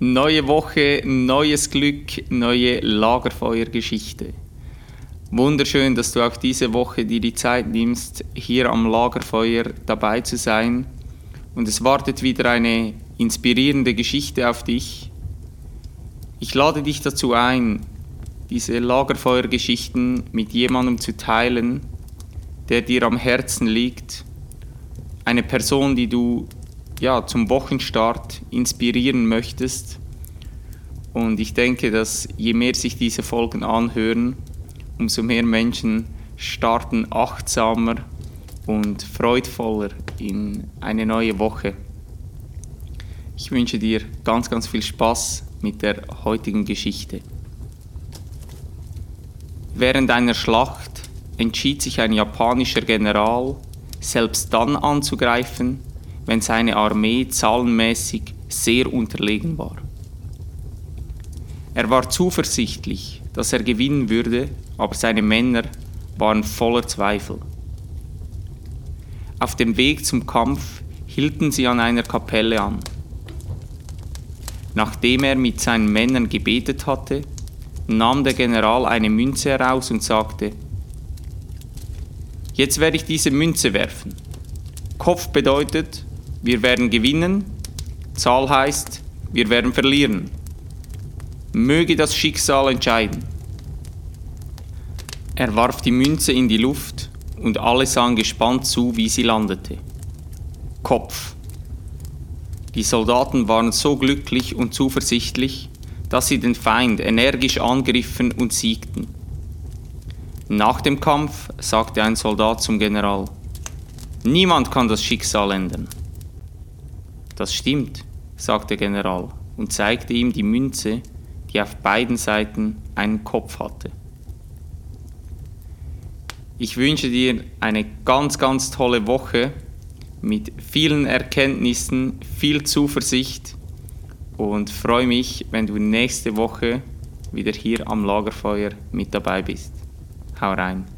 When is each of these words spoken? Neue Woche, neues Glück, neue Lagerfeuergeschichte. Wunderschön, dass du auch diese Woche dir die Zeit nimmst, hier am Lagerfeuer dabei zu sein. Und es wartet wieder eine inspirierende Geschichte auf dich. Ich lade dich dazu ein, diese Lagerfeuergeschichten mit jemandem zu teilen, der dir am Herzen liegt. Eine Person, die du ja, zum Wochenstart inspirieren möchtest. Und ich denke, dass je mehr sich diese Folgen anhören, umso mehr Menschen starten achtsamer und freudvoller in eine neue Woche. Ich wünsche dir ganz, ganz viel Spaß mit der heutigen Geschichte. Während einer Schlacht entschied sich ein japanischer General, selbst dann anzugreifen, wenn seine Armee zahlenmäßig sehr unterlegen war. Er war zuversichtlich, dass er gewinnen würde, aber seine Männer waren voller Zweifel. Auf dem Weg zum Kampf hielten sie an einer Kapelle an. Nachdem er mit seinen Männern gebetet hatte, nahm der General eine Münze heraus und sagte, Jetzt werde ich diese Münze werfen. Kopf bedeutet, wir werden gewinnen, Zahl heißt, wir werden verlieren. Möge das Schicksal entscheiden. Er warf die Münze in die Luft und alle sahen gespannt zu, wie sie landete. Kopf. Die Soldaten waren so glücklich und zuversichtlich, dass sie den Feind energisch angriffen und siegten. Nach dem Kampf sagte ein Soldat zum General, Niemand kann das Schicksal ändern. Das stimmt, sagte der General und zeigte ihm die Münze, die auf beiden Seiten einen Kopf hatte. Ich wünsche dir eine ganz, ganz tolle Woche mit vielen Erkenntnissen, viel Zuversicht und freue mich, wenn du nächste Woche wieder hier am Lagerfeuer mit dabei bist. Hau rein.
Neue 0.00 0.46
Woche, 0.46 1.02
neues 1.04 1.70
Glück, 1.70 2.30
neue 2.30 2.78
Lagerfeuergeschichte. 2.78 4.32
Wunderschön, 5.32 5.96
dass 5.96 6.12
du 6.12 6.24
auch 6.24 6.36
diese 6.36 6.72
Woche 6.72 7.04
dir 7.04 7.18
die 7.18 7.34
Zeit 7.34 7.66
nimmst, 7.66 8.24
hier 8.32 8.70
am 8.70 8.88
Lagerfeuer 8.88 9.64
dabei 9.86 10.20
zu 10.20 10.36
sein. 10.36 10.86
Und 11.56 11.66
es 11.66 11.82
wartet 11.82 12.22
wieder 12.22 12.48
eine 12.48 12.94
inspirierende 13.16 13.92
Geschichte 13.92 14.48
auf 14.48 14.62
dich. 14.62 15.10
Ich 16.38 16.54
lade 16.54 16.84
dich 16.84 17.00
dazu 17.00 17.32
ein, 17.32 17.80
diese 18.50 18.78
Lagerfeuergeschichten 18.78 20.22
mit 20.30 20.52
jemandem 20.52 20.98
zu 20.98 21.16
teilen, 21.16 21.80
der 22.68 22.82
dir 22.82 23.02
am 23.02 23.16
Herzen 23.16 23.66
liegt. 23.66 24.24
Eine 25.24 25.42
Person, 25.42 25.96
die 25.96 26.06
du 26.06 26.46
ja, 27.00 27.26
zum 27.26 27.48
Wochenstart 27.48 28.42
inspirieren 28.50 29.26
möchtest. 29.26 29.98
Und 31.12 31.40
ich 31.40 31.54
denke, 31.54 31.90
dass 31.90 32.28
je 32.36 32.54
mehr 32.54 32.74
sich 32.74 32.96
diese 32.96 33.22
Folgen 33.22 33.62
anhören, 33.62 34.36
umso 34.98 35.22
mehr 35.22 35.44
Menschen 35.44 36.06
starten 36.36 37.06
achtsamer 37.10 37.96
und 38.66 39.02
freudvoller 39.02 39.90
in 40.18 40.64
eine 40.80 41.06
neue 41.06 41.38
Woche. 41.38 41.74
Ich 43.36 43.50
wünsche 43.50 43.78
dir 43.78 44.02
ganz, 44.24 44.50
ganz 44.50 44.66
viel 44.66 44.82
Spaß 44.82 45.44
mit 45.62 45.82
der 45.82 46.02
heutigen 46.24 46.64
Geschichte. 46.64 47.20
Während 49.74 50.10
einer 50.10 50.34
Schlacht 50.34 51.02
entschied 51.36 51.82
sich 51.82 52.00
ein 52.00 52.12
japanischer 52.12 52.80
General, 52.80 53.56
selbst 54.00 54.52
dann 54.52 54.76
anzugreifen, 54.76 55.80
wenn 56.28 56.42
seine 56.42 56.76
Armee 56.76 57.26
zahlenmäßig 57.26 58.34
sehr 58.50 58.92
unterlegen 58.92 59.56
war. 59.56 59.76
Er 61.72 61.88
war 61.88 62.10
zuversichtlich, 62.10 63.22
dass 63.32 63.54
er 63.54 63.62
gewinnen 63.62 64.10
würde, 64.10 64.50
aber 64.76 64.94
seine 64.94 65.22
Männer 65.22 65.62
waren 66.18 66.44
voller 66.44 66.86
Zweifel. 66.86 67.38
Auf 69.38 69.56
dem 69.56 69.78
Weg 69.78 70.04
zum 70.04 70.26
Kampf 70.26 70.82
hielten 71.06 71.50
sie 71.50 71.66
an 71.66 71.80
einer 71.80 72.02
Kapelle 72.02 72.60
an. 72.60 72.80
Nachdem 74.74 75.24
er 75.24 75.34
mit 75.34 75.62
seinen 75.62 75.90
Männern 75.90 76.28
gebetet 76.28 76.86
hatte, 76.86 77.22
nahm 77.86 78.22
der 78.22 78.34
General 78.34 78.84
eine 78.84 79.08
Münze 79.08 79.48
heraus 79.48 79.90
und 79.90 80.02
sagte, 80.02 80.52
Jetzt 82.52 82.80
werde 82.80 82.98
ich 82.98 83.06
diese 83.06 83.30
Münze 83.30 83.72
werfen. 83.72 84.14
Kopf 84.98 85.28
bedeutet, 85.28 86.04
wir 86.42 86.62
werden 86.62 86.90
gewinnen, 86.90 87.44
Zahl 88.14 88.48
heißt, 88.48 89.02
wir 89.32 89.50
werden 89.50 89.72
verlieren. 89.72 90.30
Möge 91.52 91.96
das 91.96 92.14
Schicksal 92.14 92.70
entscheiden. 92.70 93.24
Er 95.34 95.54
warf 95.54 95.82
die 95.82 95.90
Münze 95.90 96.32
in 96.32 96.48
die 96.48 96.56
Luft 96.56 97.10
und 97.40 97.58
alle 97.58 97.86
sahen 97.86 98.16
gespannt 98.16 98.66
zu, 98.66 98.96
wie 98.96 99.08
sie 99.08 99.22
landete. 99.22 99.78
Kopf. 100.82 101.34
Die 102.74 102.82
Soldaten 102.82 103.48
waren 103.48 103.72
so 103.72 103.96
glücklich 103.96 104.54
und 104.54 104.74
zuversichtlich, 104.74 105.68
dass 106.08 106.28
sie 106.28 106.38
den 106.38 106.54
Feind 106.54 107.00
energisch 107.00 107.60
angriffen 107.60 108.32
und 108.32 108.52
siegten. 108.52 109.08
Nach 110.48 110.80
dem 110.80 111.00
Kampf 111.00 111.50
sagte 111.58 112.02
ein 112.02 112.16
Soldat 112.16 112.62
zum 112.62 112.78
General, 112.78 113.26
Niemand 114.24 114.70
kann 114.70 114.88
das 114.88 115.02
Schicksal 115.02 115.52
ändern. 115.52 115.88
Das 117.38 117.54
stimmt, 117.54 118.04
sagte 118.36 118.76
der 118.76 118.88
General 118.88 119.28
und 119.56 119.72
zeigte 119.72 120.12
ihm 120.12 120.32
die 120.32 120.42
Münze, 120.42 121.02
die 121.52 121.60
auf 121.60 121.76
beiden 121.76 122.16
Seiten 122.16 122.78
einen 122.96 123.22
Kopf 123.22 123.60
hatte. 123.60 123.92
Ich 126.58 126.76
wünsche 126.76 127.08
dir 127.08 127.44
eine 127.60 127.86
ganz, 128.04 128.38
ganz 128.38 128.72
tolle 128.72 129.06
Woche 129.06 129.52
mit 130.20 130.52
vielen 130.60 131.06
Erkenntnissen, 131.06 132.18
viel 132.36 132.64
Zuversicht 132.64 133.54
und 134.36 134.68
freue 134.68 135.06
mich, 135.06 135.46
wenn 135.52 135.68
du 135.68 135.78
nächste 135.78 136.36
Woche 136.36 136.82
wieder 137.30 137.52
hier 137.52 137.88
am 137.88 138.04
Lagerfeuer 138.04 138.70
mit 138.90 139.14
dabei 139.14 139.42
bist. 139.42 139.72
Hau 140.40 140.54
rein. 140.54 140.97